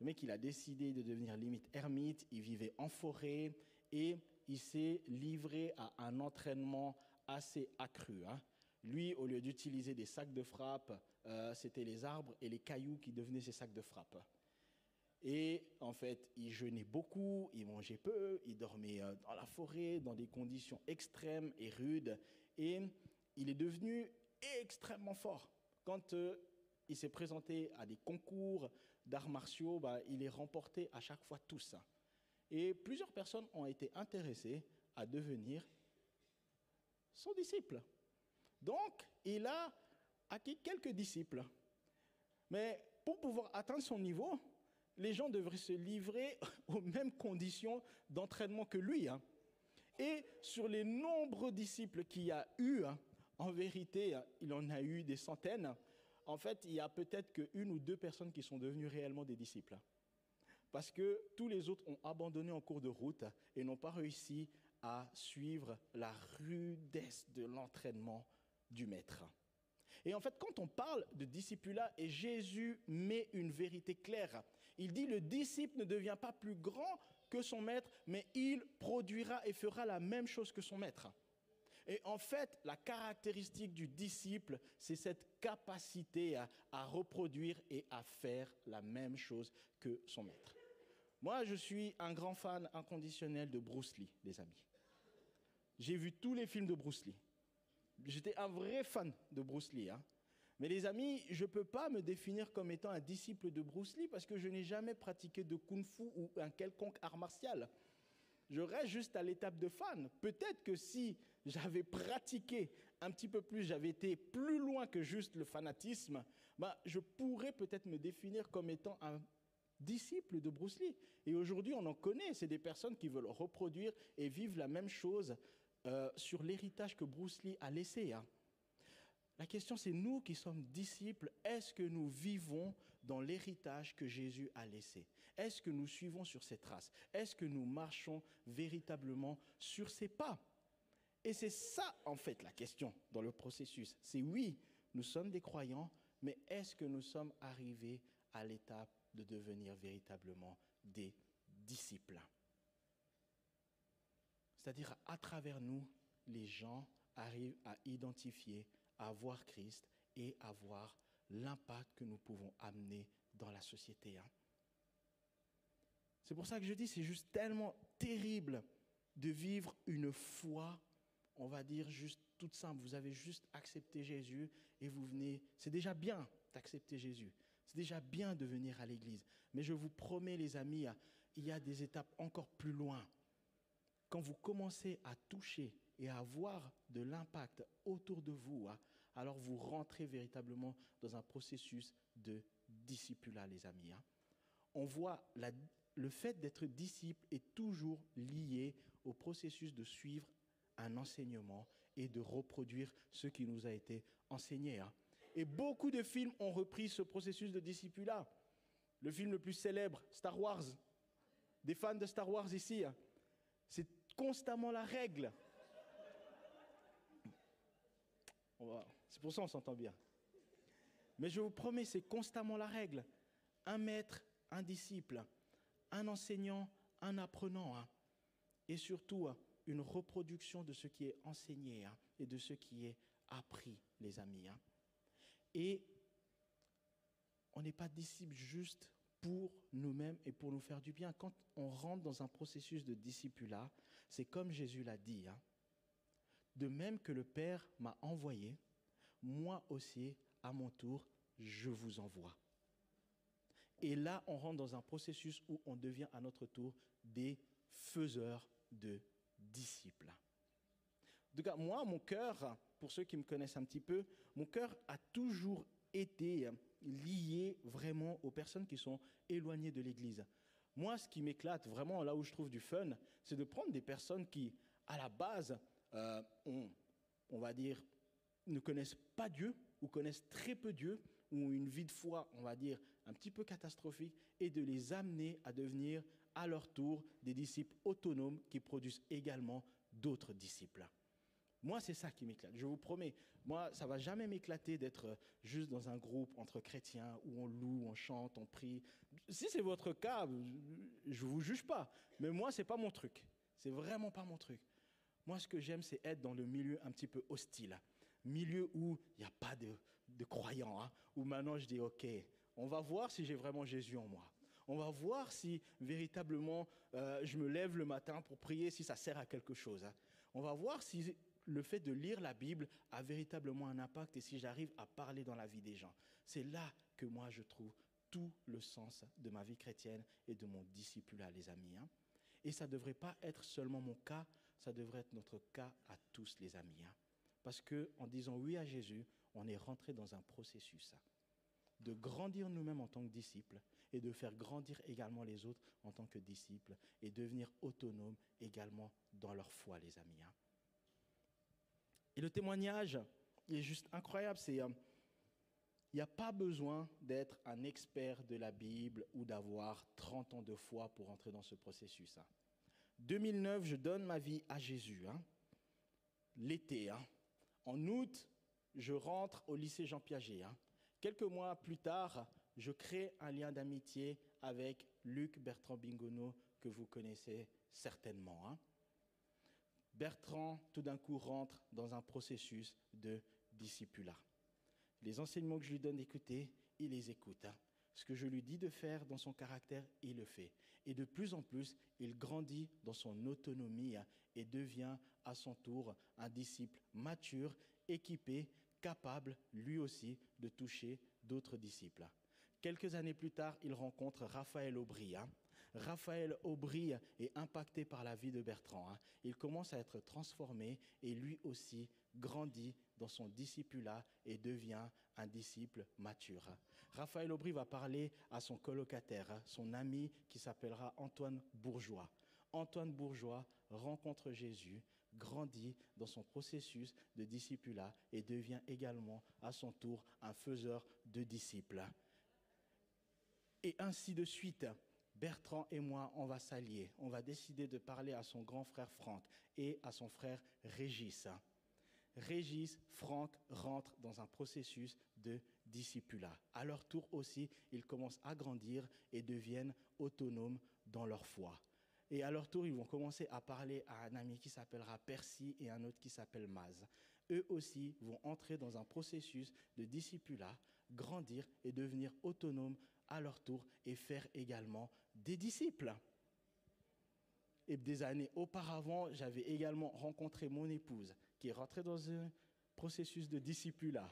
[0.00, 3.54] Le mec, a décidé de devenir limite ermite, il vivait en forêt
[3.92, 8.24] et il s'est livré à un entraînement assez accru.
[8.24, 8.40] Hein.
[8.82, 12.96] Lui, au lieu d'utiliser des sacs de frappe, euh, c'était les arbres et les cailloux
[12.96, 14.16] qui devenaient ses sacs de frappe.
[15.22, 20.00] Et en fait, il jeûnait beaucoup, il mangeait peu, il dormait euh, dans la forêt,
[20.00, 22.18] dans des conditions extrêmes et rudes.
[22.56, 22.80] Et
[23.36, 24.10] il est devenu
[24.60, 25.50] extrêmement fort.
[25.84, 26.36] Quand euh,
[26.88, 28.70] il s'est présenté à des concours
[29.06, 31.74] d'arts martiaux, bah, il les remporté à chaque fois tous.
[32.50, 34.62] Et plusieurs personnes ont été intéressées
[34.96, 35.66] à devenir
[37.14, 37.80] son disciple.
[38.60, 39.72] Donc, il a
[40.30, 41.44] acquis quelques disciples.
[42.50, 44.40] Mais pour pouvoir atteindre son niveau,
[44.96, 49.08] les gens devraient se livrer aux mêmes conditions d'entraînement que lui.
[49.08, 49.20] Hein.
[49.98, 52.98] Et sur les nombreux disciples qu'il y a eu, hein,
[53.38, 55.74] en vérité, il en a eu des centaines,
[56.26, 59.36] en fait, il y a peut-être qu'une ou deux personnes qui sont devenues réellement des
[59.36, 59.76] disciples.
[60.70, 63.24] Parce que tous les autres ont abandonné en cours de route
[63.56, 64.48] et n'ont pas réussi
[64.82, 68.26] à suivre la rudesse de l'entraînement
[68.70, 69.24] du maître.
[70.04, 74.42] Et en fait, quand on parle de discipulat, et Jésus met une vérité claire,
[74.78, 79.46] il dit le disciple ne devient pas plus grand que son maître, mais il produira
[79.46, 81.08] et fera la même chose que son maître.
[81.86, 86.48] Et en fait, la caractéristique du disciple, c'est cette capacité à,
[86.86, 90.54] reproduire et à faire la même chose que son maître.
[91.22, 94.64] Moi, je suis un grand fan inconditionnel de Bruce Lee, les amis.
[95.78, 97.16] J'ai vu tous les films de Bruce Lee.
[98.06, 99.90] J'étais un vrai fan de Bruce Lee.
[99.90, 100.02] Hein.
[100.60, 103.96] Mais les amis, je ne peux pas me définir comme étant un disciple de Bruce
[103.96, 107.68] Lee parce que je n'ai jamais pratiqué de kung-fu ou un quelconque art martial.
[108.50, 110.10] Je reste juste à l'étape de fan.
[110.20, 111.16] Peut-être que si
[111.46, 116.24] j'avais pratiqué un petit peu plus, j'avais été plus loin que juste le fanatisme,
[116.58, 119.20] bah, je pourrais peut-être me définir comme étant un
[119.80, 120.94] disciple de Bruce Lee.
[121.26, 122.34] Et aujourd'hui, on en connaît.
[122.34, 125.34] C'est des personnes qui veulent reproduire et vivre la même chose
[125.86, 128.12] euh, sur l'héritage que Bruce Lee a laissé.
[128.12, 128.24] Hein.
[129.38, 134.50] La question, c'est nous qui sommes disciples, est-ce que nous vivons dans l'héritage que Jésus
[134.54, 135.06] a laissé?
[135.38, 136.90] Est-ce que nous suivons sur ses traces?
[137.14, 140.38] Est-ce que nous marchons véritablement sur ses pas?
[141.24, 143.94] Et c'est ça, en fait, la question dans le processus.
[144.02, 144.58] C'est oui,
[144.94, 145.90] nous sommes des croyants,
[146.22, 148.00] mais est-ce que nous sommes arrivés
[148.32, 151.14] à l'étape de devenir véritablement des
[151.48, 152.20] disciples?
[154.56, 155.86] C'est-à-dire, à travers nous,
[156.26, 158.66] les gens arrivent à identifier
[158.98, 160.96] à voir Christ et à voir
[161.30, 164.16] l'impact que nous pouvons amener dans la société.
[164.18, 164.28] Hein.
[166.22, 168.62] C'est pour ça que je dis, c'est juste tellement terrible
[169.16, 170.78] de vivre une foi,
[171.40, 172.80] on va dire juste toute simple.
[172.82, 174.50] Vous avez juste accepté Jésus
[174.80, 175.42] et vous venez.
[175.58, 177.32] C'est déjà bien d'accepter Jésus.
[177.64, 179.26] C'est déjà bien de venir à l'église.
[179.54, 180.86] Mais je vous promets, les amis,
[181.36, 183.08] il y a des étapes encore plus loin.
[184.10, 188.78] Quand vous commencez à toucher et à avoir de l'impact autour de vous, hein,
[189.16, 193.92] alors vous rentrez véritablement dans un processus de discipulat, les amis.
[193.92, 194.02] Hein.
[194.74, 195.24] On voit
[195.94, 198.74] le fait d'être disciple est toujours lié
[199.04, 200.26] au processus de suivre
[200.80, 204.80] un enseignement et de reproduire ce qui nous a été enseigné.
[204.80, 204.92] Hein.
[205.34, 208.28] Et beaucoup de films ont repris ce processus de discipulat.
[209.00, 210.64] Le film le plus célèbre, Star Wars.
[211.62, 212.94] Des fans de Star Wars ici, hein.
[213.68, 215.32] c'est constamment la règle.
[219.08, 219.94] C'est pour ça qu'on s'entend bien.
[221.18, 223.04] Mais je vous promets, c'est constamment la règle.
[223.66, 225.24] Un maître, un disciple,
[225.90, 227.76] un enseignant, un apprenant.
[227.76, 227.88] Hein.
[228.68, 229.28] Et surtout,
[229.70, 232.96] une reproduction de ce qui est enseigné hein, et de ce qui est
[233.28, 234.48] appris, les amis.
[235.54, 235.82] Et
[237.52, 241.12] on n'est pas disciple juste pour nous-mêmes et pour nous faire du bien.
[241.12, 243.70] Quand on rentre dans un processus de discipulat,
[244.08, 245.24] c'est comme Jésus l'a dit.
[246.56, 248.58] De même que le Père m'a envoyé,
[249.22, 251.04] moi aussi, à mon tour,
[251.38, 252.34] je vous envoie.
[253.78, 257.38] Et là, on rentre dans un processus où on devient à notre tour des
[257.72, 259.00] faiseurs de
[259.40, 260.12] disciples.
[261.32, 264.46] En tout cas, moi, mon cœur, pour ceux qui me connaissent un petit peu, mon
[264.46, 266.48] cœur a toujours été
[266.82, 270.24] lié vraiment aux personnes qui sont éloignées de l'Église.
[270.76, 272.90] Moi, ce qui m'éclate vraiment, là où je trouve du fun,
[273.22, 274.52] c'est de prendre des personnes qui,
[274.86, 275.58] à la base,
[275.94, 276.70] euh, ont,
[277.28, 277.82] on va dire,
[278.46, 281.00] ne connaissent pas Dieu ou connaissent très peu Dieu,
[281.30, 284.92] ou une vie de foi, on va dire, un petit peu catastrophique, et de les
[284.92, 286.02] amener à devenir
[286.34, 290.86] à leur tour des disciples autonomes qui produisent également d'autres disciples.
[291.62, 292.56] Moi, c'est ça qui m'éclate.
[292.56, 293.14] Je vous promets,
[293.44, 297.84] moi, ça va jamais m'éclater d'être juste dans un groupe entre chrétiens où on loue,
[297.86, 298.82] on chante, on prie.
[299.28, 300.26] Si c'est votre cas,
[301.06, 301.92] je vous juge pas.
[302.18, 303.24] Mais moi, c'est pas mon truc.
[303.56, 304.60] C'est vraiment pas mon truc.
[305.26, 307.78] Moi, ce que j'aime, c'est être dans le milieu un petit peu hostile.
[308.24, 309.78] Milieu où il n'y a pas de,
[310.24, 310.82] croyants.
[310.82, 312.06] Hein, où maintenant, je dis, OK,
[312.56, 314.30] on va voir si j'ai vraiment Jésus en moi.
[314.70, 318.94] On va voir si véritablement euh, je me lève le matin pour prier, si ça
[318.94, 319.84] sert à quelque chose.
[319.84, 319.92] Hein.
[320.32, 321.12] On va voir si
[321.46, 325.24] le fait de lire la Bible a véritablement un impact et si j'arrive à parler
[325.24, 325.92] dans la vie des gens.
[326.24, 327.74] C'est là que moi je trouve
[328.12, 331.76] tout le sens de ma vie chrétienne et de mon discipulat, les amis.
[331.76, 331.88] Hein.
[332.44, 334.24] Et ça ne devrait pas être seulement mon cas,
[334.56, 336.84] ça devrait être notre cas à tous, les amis.
[336.84, 336.94] Hein.
[337.42, 339.04] Parce que en disant oui à Jésus,
[339.34, 340.94] on est rentré dans un processus
[341.80, 343.60] de grandir nous-mêmes en tant que disciples
[343.92, 348.92] et de faire grandir également les autres en tant que disciples et devenir autonomes également
[349.12, 350.20] dans leur foi, les amis.
[352.16, 352.98] Et le témoignage,
[353.48, 354.38] il est juste incroyable.
[354.38, 354.68] C'est, euh,
[355.92, 360.42] il n'y a pas besoin d'être un expert de la Bible ou d'avoir 30 ans
[360.42, 362.18] de foi pour entrer dans ce processus.
[362.98, 363.64] 2009, hein.
[363.64, 365.06] je donne ma vie à Jésus.
[365.08, 365.20] Hein.
[366.36, 366.90] L'été.
[366.90, 367.04] Hein.
[367.66, 368.28] En août,
[368.76, 370.44] je rentre au lycée Jean Piaget.
[371.00, 376.86] Quelques mois plus tard, je crée un lien d'amitié avec Luc Bertrand Bingono, que vous
[376.86, 378.58] connaissez certainement.
[379.94, 383.20] Bertrand, tout d'un coup, rentre dans un processus de
[383.52, 384.18] discipulat.
[385.02, 387.44] Les enseignements que je lui donne d'écouter, il les écoute.
[387.44, 387.54] Hein.
[387.94, 390.52] Ce que je lui dis de faire dans son caractère, il le fait.
[390.86, 395.54] Et de plus en plus, il grandit dans son autonomie hein, et devient à son
[395.56, 397.54] tour un disciple mature,
[397.88, 398.48] équipé,
[398.80, 402.06] capable, lui aussi, de toucher d'autres disciples.
[402.60, 405.16] Quelques années plus tard, il rencontre Raphaël Aubry.
[405.16, 405.26] Hein.
[405.74, 408.86] Raphaël Aubry est impacté par la vie de Bertrand.
[408.90, 408.98] Hein.
[409.24, 415.26] Il commence à être transformé et lui aussi grandit dans son discipulat et devient un
[415.26, 416.54] disciple mature.
[416.94, 422.10] Raphaël Aubry va parler à son colocataire, hein, son ami qui s'appellera Antoine Bourgeois.
[422.52, 424.82] Antoine Bourgeois rencontre Jésus,
[425.14, 431.22] grandit dans son processus de discipulat et devient également à son tour un faiseur de
[431.22, 431.82] disciples.
[433.62, 434.66] Et ainsi de suite.
[435.14, 436.90] Bertrand et moi, on va s'allier.
[436.96, 439.22] On va décider de parler à son grand frère Franck
[439.58, 441.28] et à son frère Régis.
[442.16, 446.36] Régis, Franck rentrent dans un processus de discipulat.
[446.54, 451.60] À leur tour aussi, ils commencent à grandir et deviennent autonomes dans leur foi.
[452.10, 455.54] Et à leur tour, ils vont commencer à parler à un ami qui s'appellera Percy
[455.60, 456.84] et un autre qui s'appelle Maz.
[457.30, 460.56] Eux aussi vont entrer dans un processus de discipulat,
[460.90, 462.76] grandir et devenir autonomes
[463.10, 465.94] à leur tour et faire également des disciples.
[467.66, 472.30] Et des années auparavant, j'avais également rencontré mon épouse qui est rentrée dans un
[472.74, 474.08] processus de discipulat.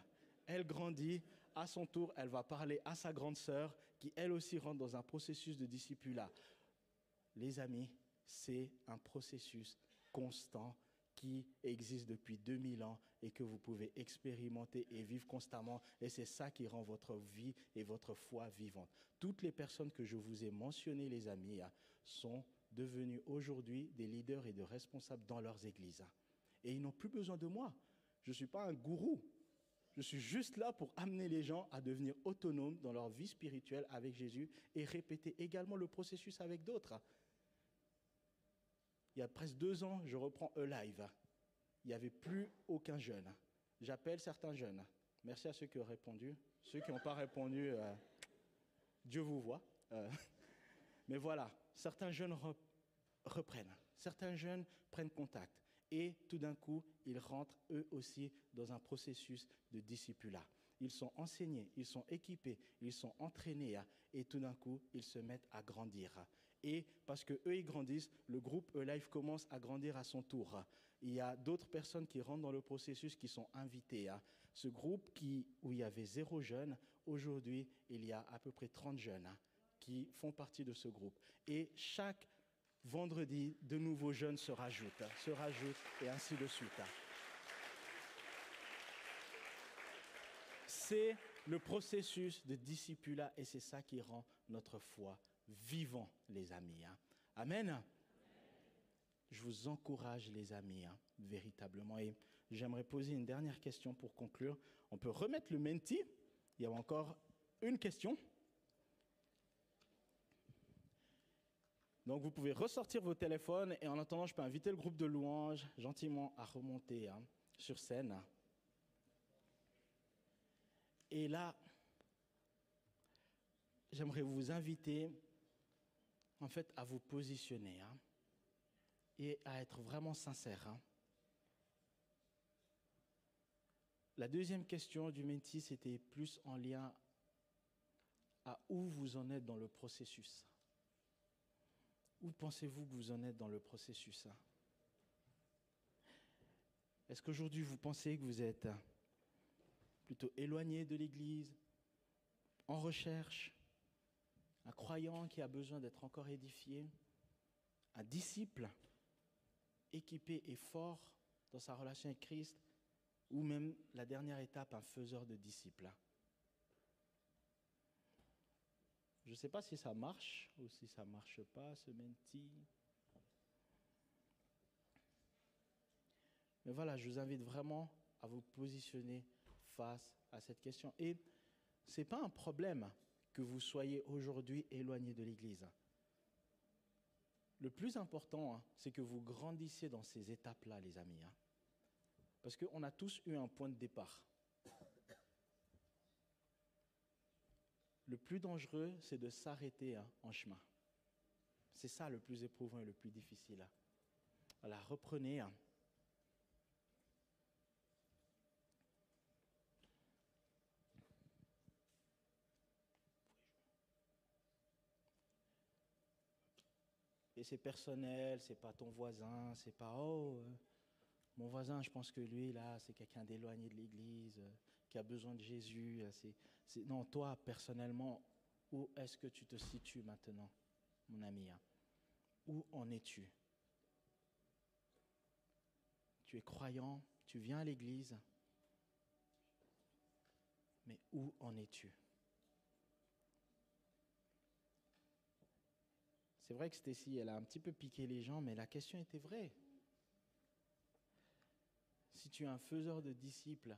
[0.46, 1.22] Elle grandit,
[1.54, 4.94] à son tour, elle va parler à sa grande sœur qui elle aussi rentre dans
[4.94, 6.30] un processus de discipulat.
[7.34, 7.90] Les amis,
[8.24, 9.78] c'est un processus
[10.12, 10.76] constant
[11.18, 15.82] qui existe depuis 2000 ans et que vous pouvez expérimenter et vivre constamment.
[16.00, 18.88] Et c'est ça qui rend votre vie et votre foi vivante.
[19.18, 21.72] Toutes les personnes que je vous ai mentionnées, les amis, hein,
[22.04, 26.00] sont devenues aujourd'hui des leaders et des responsables dans leurs églises.
[26.00, 26.08] Hein.
[26.62, 27.74] Et ils n'ont plus besoin de moi.
[28.22, 29.20] Je ne suis pas un gourou.
[29.96, 33.84] Je suis juste là pour amener les gens à devenir autonomes dans leur vie spirituelle
[33.90, 37.00] avec Jésus et répéter également le processus avec d'autres.
[39.18, 41.04] Il y a presque deux ans, je reprends E-Live.
[41.82, 43.34] Il n'y avait plus aucun jeune.
[43.80, 44.86] J'appelle certains jeunes.
[45.24, 46.36] Merci à ceux qui ont répondu.
[46.62, 47.94] Ceux qui n'ont pas répondu, euh,
[49.04, 49.60] Dieu vous voit.
[49.90, 50.08] Euh,
[51.08, 52.38] mais voilà, certains jeunes
[53.24, 53.74] reprennent.
[53.96, 55.52] Certains jeunes prennent contact.
[55.90, 60.46] Et tout d'un coup, ils rentrent eux aussi dans un processus de discipulat.
[60.78, 63.80] Ils sont enseignés, ils sont équipés, ils sont entraînés.
[64.12, 66.24] Et tout d'un coup, ils se mettent à grandir
[66.62, 70.62] et parce que eux ils grandissent, le groupe E-Life commence à grandir à son tour.
[71.02, 74.08] Il y a d'autres personnes qui rentrent dans le processus qui sont invitées.
[74.08, 74.20] à
[74.52, 78.50] Ce groupe qui, où il y avait zéro jeune, aujourd'hui il y a à peu
[78.50, 79.36] près 30 jeunes hein,
[79.78, 81.18] qui font partie de ce groupe.
[81.46, 82.28] Et chaque
[82.84, 86.80] vendredi, de nouveaux jeunes se rajoutent, se rajoutent, et ainsi de suite.
[90.66, 91.16] C'est
[91.46, 96.84] le processus de discipulat et c'est ça qui rend notre foi vivant, les amis.
[96.84, 96.96] hein.
[97.36, 97.82] Amen.
[99.30, 101.98] Je vous encourage, les amis, hein, véritablement.
[101.98, 102.16] Et
[102.50, 104.58] j'aimerais poser une dernière question pour conclure.
[104.90, 106.00] On peut remettre le menti.
[106.58, 107.16] Il y a encore
[107.60, 108.18] une question.
[112.06, 115.04] Donc vous pouvez ressortir vos téléphones et en attendant, je peux inviter le groupe de
[115.04, 117.22] louanges gentiment à remonter hein,
[117.58, 118.18] sur scène.
[121.10, 121.54] Et là,
[123.92, 125.12] j'aimerais vous inviter
[126.40, 127.98] en fait à vous positionner hein,
[129.18, 130.66] et à être vraiment sincère.
[130.66, 130.80] hein.
[134.16, 136.92] La deuxième question du Menti, c'était plus en lien
[138.44, 140.46] à où vous en êtes dans le processus.
[142.20, 144.36] Où pensez-vous que vous en êtes dans le processus hein?
[147.08, 148.68] Est-ce qu'aujourd'hui vous pensez que vous êtes
[150.04, 151.54] plutôt éloigné de l'Église,
[152.66, 153.52] en recherche,
[154.68, 156.90] un croyant qui a besoin d'être encore édifié,
[157.94, 158.70] un disciple
[159.92, 161.00] équipé et fort
[161.52, 162.54] dans sa relation avec Christ,
[163.30, 165.90] ou même la dernière étape, un faiseur de disciples
[169.24, 172.50] Je ne sais pas si ça marche ou si ça ne marche pas, ce menti.
[176.64, 177.90] Mais voilà, je vous invite vraiment
[178.22, 179.24] à vous positionner
[179.76, 180.94] face à cette question.
[180.98, 181.16] Et
[181.86, 182.90] ce n'est pas un problème
[183.38, 185.64] que vous soyez aujourd'hui éloigné de l'Église.
[187.60, 191.22] Le plus important, hein, c'est que vous grandissiez dans ces étapes-là, les amis.
[191.22, 191.32] hein.
[192.42, 194.20] Parce qu'on a tous eu un point de départ.
[198.08, 200.58] Le plus dangereux, c'est de s'arrêter hein, en chemin.
[201.74, 203.64] C'est ça le plus éprouvant et le plus difficile.
[204.62, 205.44] Voilà, reprenez.
[217.38, 220.56] Et c'est personnel, c'est pas ton voisin, c'est pas oh euh,
[221.36, 224.50] mon voisin, je pense que lui là, c'est quelqu'un d'éloigné de l'Église, euh,
[224.88, 226.02] qui a besoin de Jésus.
[226.86, 228.24] non, toi personnellement,
[228.72, 230.50] où est-ce que tu te situes maintenant,
[231.08, 231.60] mon ami hein?
[232.48, 233.30] Où en es-tu?
[236.24, 238.18] Tu es croyant, tu viens à l'Église,
[240.86, 241.94] mais où en es-tu?
[246.48, 248.98] C'est vrai que Stacy, elle a un petit peu piqué les gens, mais la question
[248.98, 249.52] était vraie.
[252.14, 253.76] Si tu es un faiseur de disciples,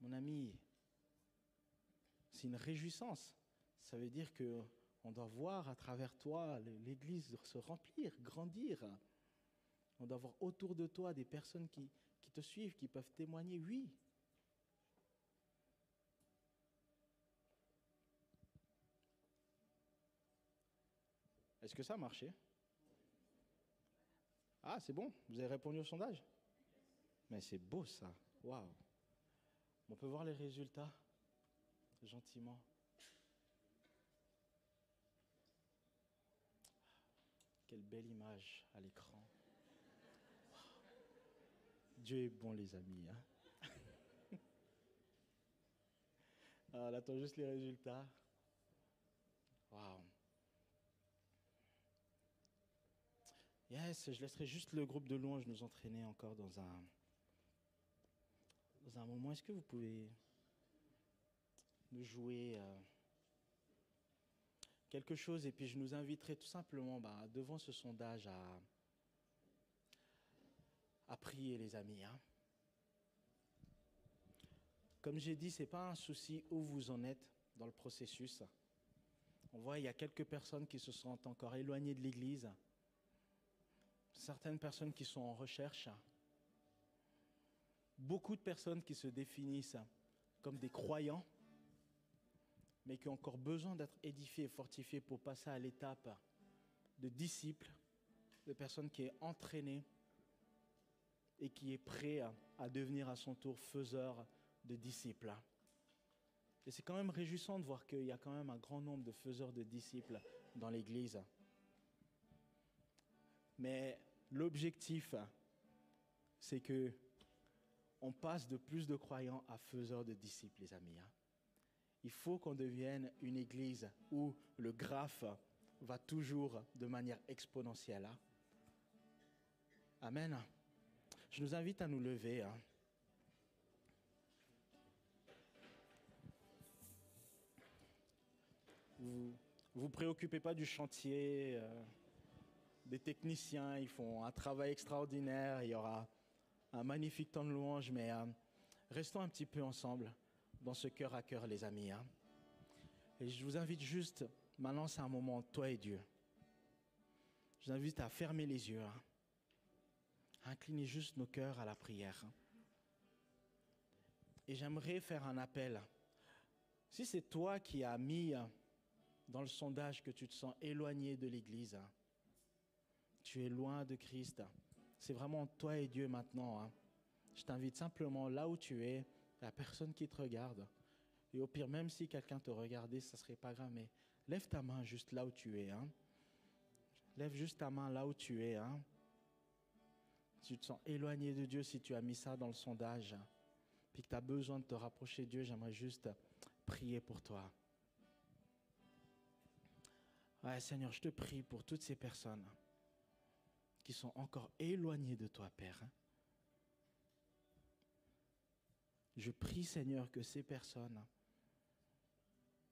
[0.00, 0.56] mon ami,
[2.30, 3.36] c'est une réjouissance.
[3.82, 4.62] Ça veut dire que
[5.02, 8.78] on doit voir à travers toi l'Église se remplir, grandir.
[9.98, 13.58] On doit voir autour de toi des personnes qui, qui te suivent, qui peuvent témoigner,
[13.58, 13.90] oui.
[21.64, 22.30] Est-ce que ça a marché?
[24.62, 26.22] Ah, c'est bon, vous avez répondu au sondage?
[27.30, 28.70] Mais c'est beau ça, waouh
[29.88, 30.92] On peut voir les résultats
[32.02, 32.60] gentiment.
[37.66, 39.18] Quelle belle image à l'écran.
[41.96, 43.08] Dieu est bon les amis.
[43.08, 43.22] hein.
[46.74, 48.04] Ah, on attend juste les résultats.
[49.70, 50.13] Waouh.
[53.74, 56.86] Yes, je laisserai juste le groupe de louanges nous entraîner encore dans un,
[58.82, 59.32] dans un moment.
[59.32, 60.08] Est-ce que vous pouvez
[61.90, 62.78] nous jouer euh,
[64.90, 65.44] quelque chose?
[65.44, 68.60] Et puis je nous inviterai tout simplement bah, devant ce sondage à,
[71.08, 72.04] à prier les amis.
[72.04, 72.20] hein.
[75.00, 78.40] Comme j'ai dit, ce n'est pas un souci où vous en êtes dans le processus.
[79.52, 82.48] On voit, il y a quelques personnes qui se sentent encore éloignées de l'Église
[84.20, 85.88] certaines personnes qui sont en recherche,
[87.98, 89.76] beaucoup de personnes qui se définissent
[90.42, 91.24] comme des croyants,
[92.86, 96.08] mais qui ont encore besoin d'être édifiées et fortifiées pour passer à l'étape
[96.98, 97.72] de disciples,
[98.46, 99.84] de personnes qui est entraînée
[101.38, 102.20] et qui est prêt
[102.58, 104.26] à devenir à son tour faiseur
[104.64, 105.32] de disciples.
[106.66, 109.04] Et c'est quand même réjouissant de voir qu'il y a quand même un grand nombre
[109.04, 110.20] de faiseurs de disciples
[110.56, 111.22] dans l'Église.
[113.58, 113.98] Mais
[114.30, 115.14] l'objectif,
[116.40, 116.92] c'est que
[118.00, 120.98] on passe de plus de croyants à faiseurs de disciples, les amis.
[120.98, 121.06] hein.
[122.02, 125.24] Il faut qu'on devienne une église où le graphe
[125.80, 128.04] va toujours de manière exponentielle.
[128.04, 128.18] hein.
[130.02, 130.38] Amen.
[131.30, 132.42] Je nous invite à nous lever.
[132.42, 132.54] hein.
[138.98, 139.34] Vous
[139.74, 141.56] vous préoccupez pas du chantier.
[141.56, 141.84] euh,
[142.94, 145.64] des techniciens, ils font un travail extraordinaire.
[145.64, 146.08] Il y aura
[146.72, 148.24] un magnifique temps de louange, mais euh,
[148.88, 150.14] restons un petit peu ensemble
[150.60, 151.90] dans ce cœur à cœur, les amis.
[151.90, 152.06] hein.
[153.18, 154.24] Et je vous invite juste,
[154.58, 156.00] maintenant c'est un moment, toi et Dieu.
[157.58, 159.02] Je vous invite à fermer les yeux, hein,
[160.44, 162.22] incliner juste nos cœurs à la prière.
[162.24, 162.30] hein.
[164.46, 165.82] Et j'aimerais faire un appel.
[166.90, 168.44] Si c'est toi qui as mis euh,
[169.26, 171.76] dans le sondage que tu te sens éloigné de l'Église,
[173.24, 174.42] tu es loin de Christ,
[175.00, 176.60] c'est vraiment toi et Dieu maintenant.
[176.60, 176.70] hein.
[177.34, 179.04] Je t'invite simplement là où tu es,
[179.40, 180.66] la personne qui te regarde.
[181.32, 183.88] Et au pire, même si quelqu'un te regardait, ça serait pas grave, mais
[184.28, 185.70] lève ta main juste là où tu es.
[185.70, 185.88] hein.
[187.16, 188.56] Lève juste ta main là où tu es.
[188.56, 188.80] hein.
[190.42, 193.16] Tu te sens éloigné de Dieu, si tu as mis ça dans le sondage,
[193.92, 196.08] puis que tu as besoin de te rapprocher de Dieu, j'aimerais juste
[196.66, 197.50] prier pour toi.
[200.42, 202.44] Ouais, Seigneur, je te prie pour toutes ces personnes
[203.84, 205.78] qui sont encore éloignées de toi, Père.
[209.16, 211.04] Je prie, Seigneur, que ces personnes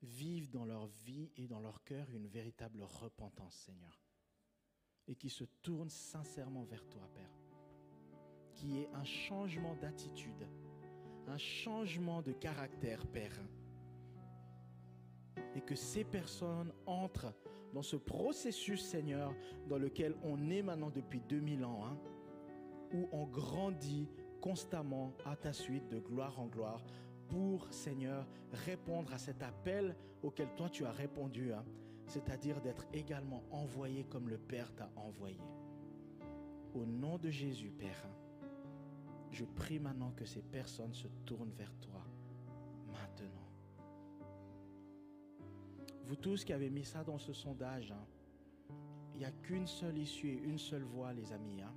[0.00, 4.02] vivent dans leur vie et dans leur cœur une véritable repentance, Seigneur.
[5.06, 7.38] Et qui se tournent sincèrement vers toi, Père.
[8.54, 10.48] Qui ait un changement d'attitude,
[11.28, 13.38] un changement de caractère, Père.
[15.54, 17.34] Et que ces personnes entrent
[17.72, 19.34] dans ce processus, Seigneur,
[19.68, 21.98] dans lequel on est maintenant depuis 2000 ans, hein,
[22.92, 24.08] où on grandit
[24.40, 26.84] constamment à ta suite de gloire en gloire
[27.28, 31.64] pour, Seigneur, répondre à cet appel auquel toi tu as répondu, hein,
[32.06, 35.40] c'est-à-dire d'être également envoyé comme le Père t'a envoyé.
[36.74, 38.06] Au nom de Jésus, Père,
[39.30, 42.04] je prie maintenant que ces personnes se tournent vers toi
[42.88, 43.41] maintenant.
[46.12, 48.04] Vous tous qui avez mis ça dans ce sondage, hein,
[49.14, 51.62] il n'y a qu'une seule issue et une seule voie, les amis.
[51.62, 51.72] hein.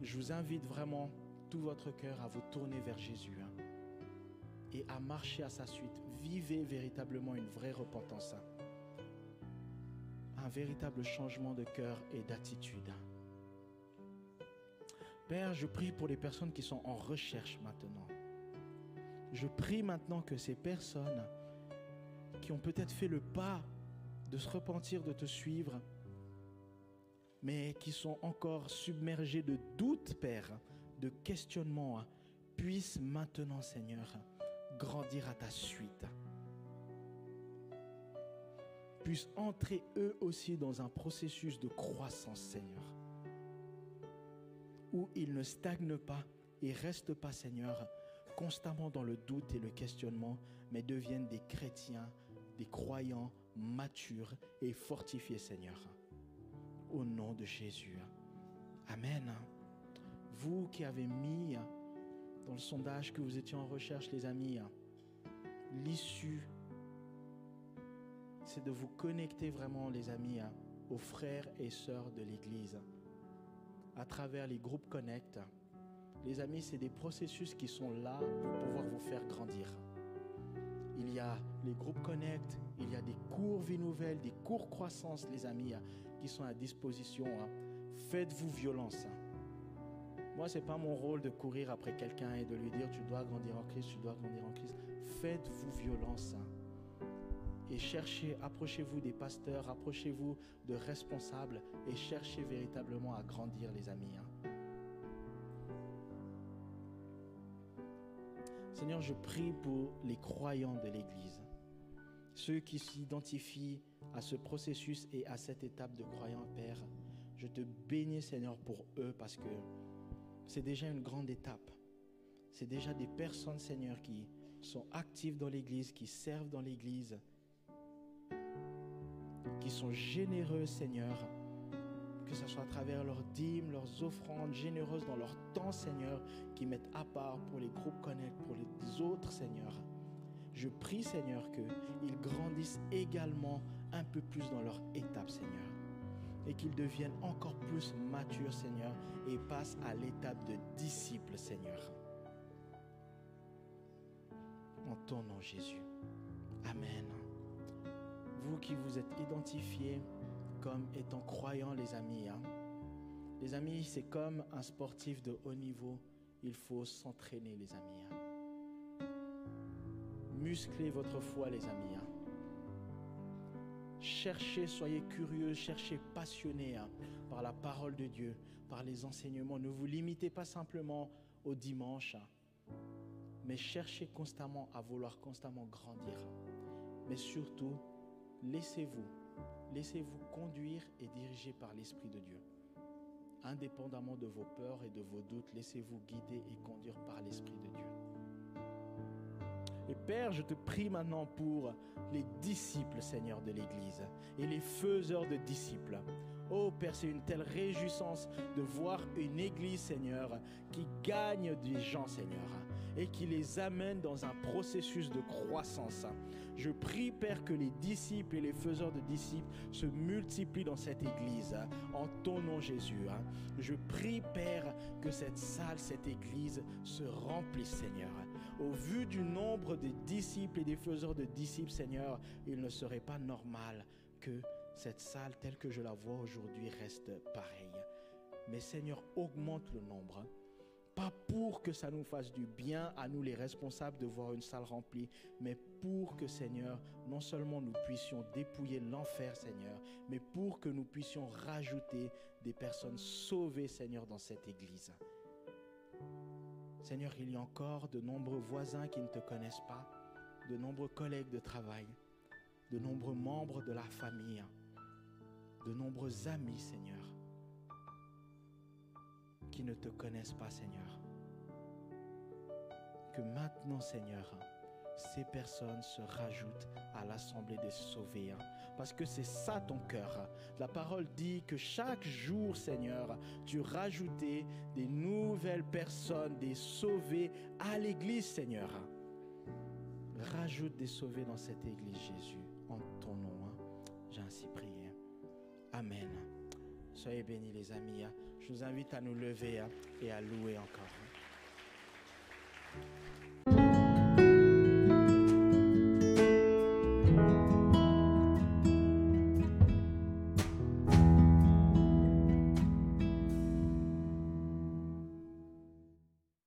[0.00, 1.10] Je vous invite vraiment,
[1.50, 3.50] tout votre cœur, à vous tourner vers Jésus hein,
[4.72, 5.92] et à marcher à sa suite.
[6.22, 8.32] Vivez véritablement une vraie repentance.
[8.32, 9.04] hein.
[10.38, 12.94] Un véritable changement de cœur et d'attitude.
[15.28, 18.08] Père, je prie pour les personnes qui sont en recherche maintenant.
[19.34, 21.26] Je prie maintenant que ces personnes
[22.44, 23.62] qui ont peut-être fait le pas
[24.30, 25.80] de se repentir, de te suivre,
[27.42, 30.50] mais qui sont encore submergés de doutes, Père,
[31.00, 32.04] de questionnements,
[32.54, 34.06] puissent maintenant, Seigneur,
[34.78, 36.04] grandir à ta suite.
[39.02, 42.84] Puissent entrer eux aussi dans un processus de croissance, Seigneur,
[44.92, 46.24] où ils ne stagnent pas
[46.60, 47.88] et restent pas, Seigneur,
[48.36, 50.38] constamment dans le doute et le questionnement,
[50.72, 52.10] mais deviennent des chrétiens,
[52.56, 55.80] des croyants matures et fortifiés, Seigneur.
[56.90, 57.98] Au nom de Jésus.
[58.88, 59.34] Amen.
[60.32, 61.56] Vous qui avez mis
[62.46, 64.58] dans le sondage que vous étiez en recherche, les amis,
[65.84, 66.42] l'issue,
[68.44, 70.40] c'est de vous connecter vraiment, les amis,
[70.90, 72.78] aux frères et sœurs de l'Église
[73.96, 75.38] à travers les groupes Connect.
[76.24, 79.68] Les amis, c'est des processus qui sont là pour pouvoir vous faire grandir.
[80.96, 84.68] Il y a les groupes Connect, il y a des cours Vie Nouvelle, des cours
[84.70, 85.82] Croissance, les amis, hein,
[86.20, 87.26] qui sont à disposition.
[87.26, 87.48] hein.
[88.10, 89.06] Faites-vous violence.
[89.06, 89.24] hein.
[90.36, 93.02] Moi, ce n'est pas mon rôle de courir après quelqu'un et de lui dire tu
[93.04, 94.76] dois grandir en Christ, tu dois grandir en Christ.
[95.20, 96.34] Faites-vous violence.
[97.70, 100.36] Et cherchez, approchez-vous des pasteurs, approchez-vous
[100.66, 104.10] de responsables et cherchez véritablement à grandir, les amis.
[108.74, 111.40] Seigneur, je prie pour les croyants de l'Église,
[112.34, 113.80] ceux qui s'identifient
[114.14, 116.76] à ce processus et à cette étape de croyant, Père.
[117.36, 119.48] Je te bénis, Seigneur, pour eux parce que
[120.48, 121.70] c'est déjà une grande étape.
[122.50, 124.26] C'est déjà des personnes, Seigneur, qui
[124.60, 127.16] sont actives dans l'Église, qui servent dans l'Église,
[129.60, 131.16] qui sont généreux, Seigneur,
[132.24, 136.20] que ce soit à travers leurs dîmes, leurs offrandes, généreuses dans leur temps, Seigneur,
[136.54, 139.72] qui mettent à part pour les groupes Connect, pour les autres, Seigneur.
[140.52, 143.60] Je prie, Seigneur, qu'ils grandissent également
[143.92, 145.50] un peu plus dans leur étape, Seigneur.
[146.46, 148.92] Et qu'ils deviennent encore plus matures, Seigneur,
[149.28, 151.90] et passent à l'étape de disciples, Seigneur.
[154.88, 155.80] En ton nom, Jésus.
[156.70, 157.06] Amen.
[158.42, 160.00] Vous qui vous êtes identifiés
[160.64, 162.26] comme étant croyants, les amis.
[162.26, 162.40] hein.
[163.42, 166.00] Les amis, c'est comme un sportif de haut niveau.
[166.42, 168.00] Il faut s'entraîner, les amis.
[168.10, 169.06] hein.
[170.32, 171.94] Musclez votre foi, les amis.
[171.94, 172.06] hein.
[174.00, 176.88] Cherchez, soyez curieux, cherchez passionnés hein,
[177.28, 178.34] par la parole de Dieu,
[178.70, 179.58] par les enseignements.
[179.58, 181.10] Ne vous limitez pas simplement
[181.44, 182.16] au dimanche,
[183.44, 186.18] mais cherchez constamment à vouloir constamment grandir.
[187.06, 187.76] Mais surtout,
[188.42, 189.23] laissez-vous,
[189.72, 192.40] laissez-vous conduire et diriger par l'Esprit de Dieu.
[193.44, 197.68] Indépendamment de vos peurs et de vos doutes, laissez-vous guider et conduire par l'Esprit de
[197.68, 197.84] Dieu.
[199.88, 201.72] Et Père, je te prie maintenant pour
[202.12, 204.02] les disciples, Seigneur, de l'Église
[204.38, 205.98] et les faiseurs de disciples.
[206.50, 210.38] Oh Père, c'est une telle réjouissance de voir une Église, Seigneur,
[210.72, 212.48] qui gagne des gens, Seigneur,
[212.96, 216.06] et qui les amène dans un processus de croissance.
[216.56, 221.02] Je prie, Père, que les disciples et les faiseurs de disciples se multiplient dans cette
[221.02, 221.56] Église,
[221.92, 223.08] en ton nom, Jésus.
[223.08, 223.22] hein.
[223.58, 228.10] Je prie, Père, que cette salle, cette Église se remplisse, Seigneur.
[228.60, 233.00] Au vu du nombre des disciples et des faiseurs de disciples, Seigneur, il ne serait
[233.00, 233.84] pas normal
[234.20, 234.40] que
[234.76, 237.72] cette salle telle que je la vois aujourd'hui reste pareille.
[238.48, 240.24] Mais Seigneur, augmente le nombre.
[240.94, 244.42] Pas pour que ça nous fasse du bien à nous les responsables de voir une
[244.42, 245.08] salle remplie,
[245.40, 250.84] mais pour que Seigneur, non seulement nous puissions dépouiller l'enfer Seigneur, mais pour que nous
[250.84, 252.10] puissions rajouter
[252.42, 254.92] des personnes sauvées Seigneur dans cette église.
[256.80, 259.88] Seigneur, il y a encore de nombreux voisins qui ne te connaissent pas,
[260.50, 261.86] de nombreux collègues de travail,
[262.70, 264.44] de nombreux membres de la famille,
[265.66, 267.03] de nombreux amis, Seigneur,
[269.54, 270.98] qui ne te connaissent pas, Seigneur.
[273.12, 274.28] Que maintenant, Seigneur,
[274.96, 278.32] ces personnes se rajoutent à l'assemblée des sauvés.
[278.32, 278.38] hein,
[278.76, 280.28] Parce que c'est ça ton cœur.
[280.58, 284.44] La parole dit que chaque jour, Seigneur, tu rajoutais
[284.74, 287.30] des nouvelles personnes, des sauvés
[287.60, 288.70] à l'église, Seigneur.
[290.32, 293.46] Rajoute des sauvés dans cette église, Jésus, en ton nom.
[293.46, 293.56] hein.
[294.10, 294.96] J'ai ainsi prié.
[295.72, 296.08] Amen.
[296.94, 298.04] Soyez bénis, les amis.
[298.04, 298.12] hein.
[298.40, 299.68] Je vous invite à nous lever hein,
[300.02, 301.03] et à louer encore.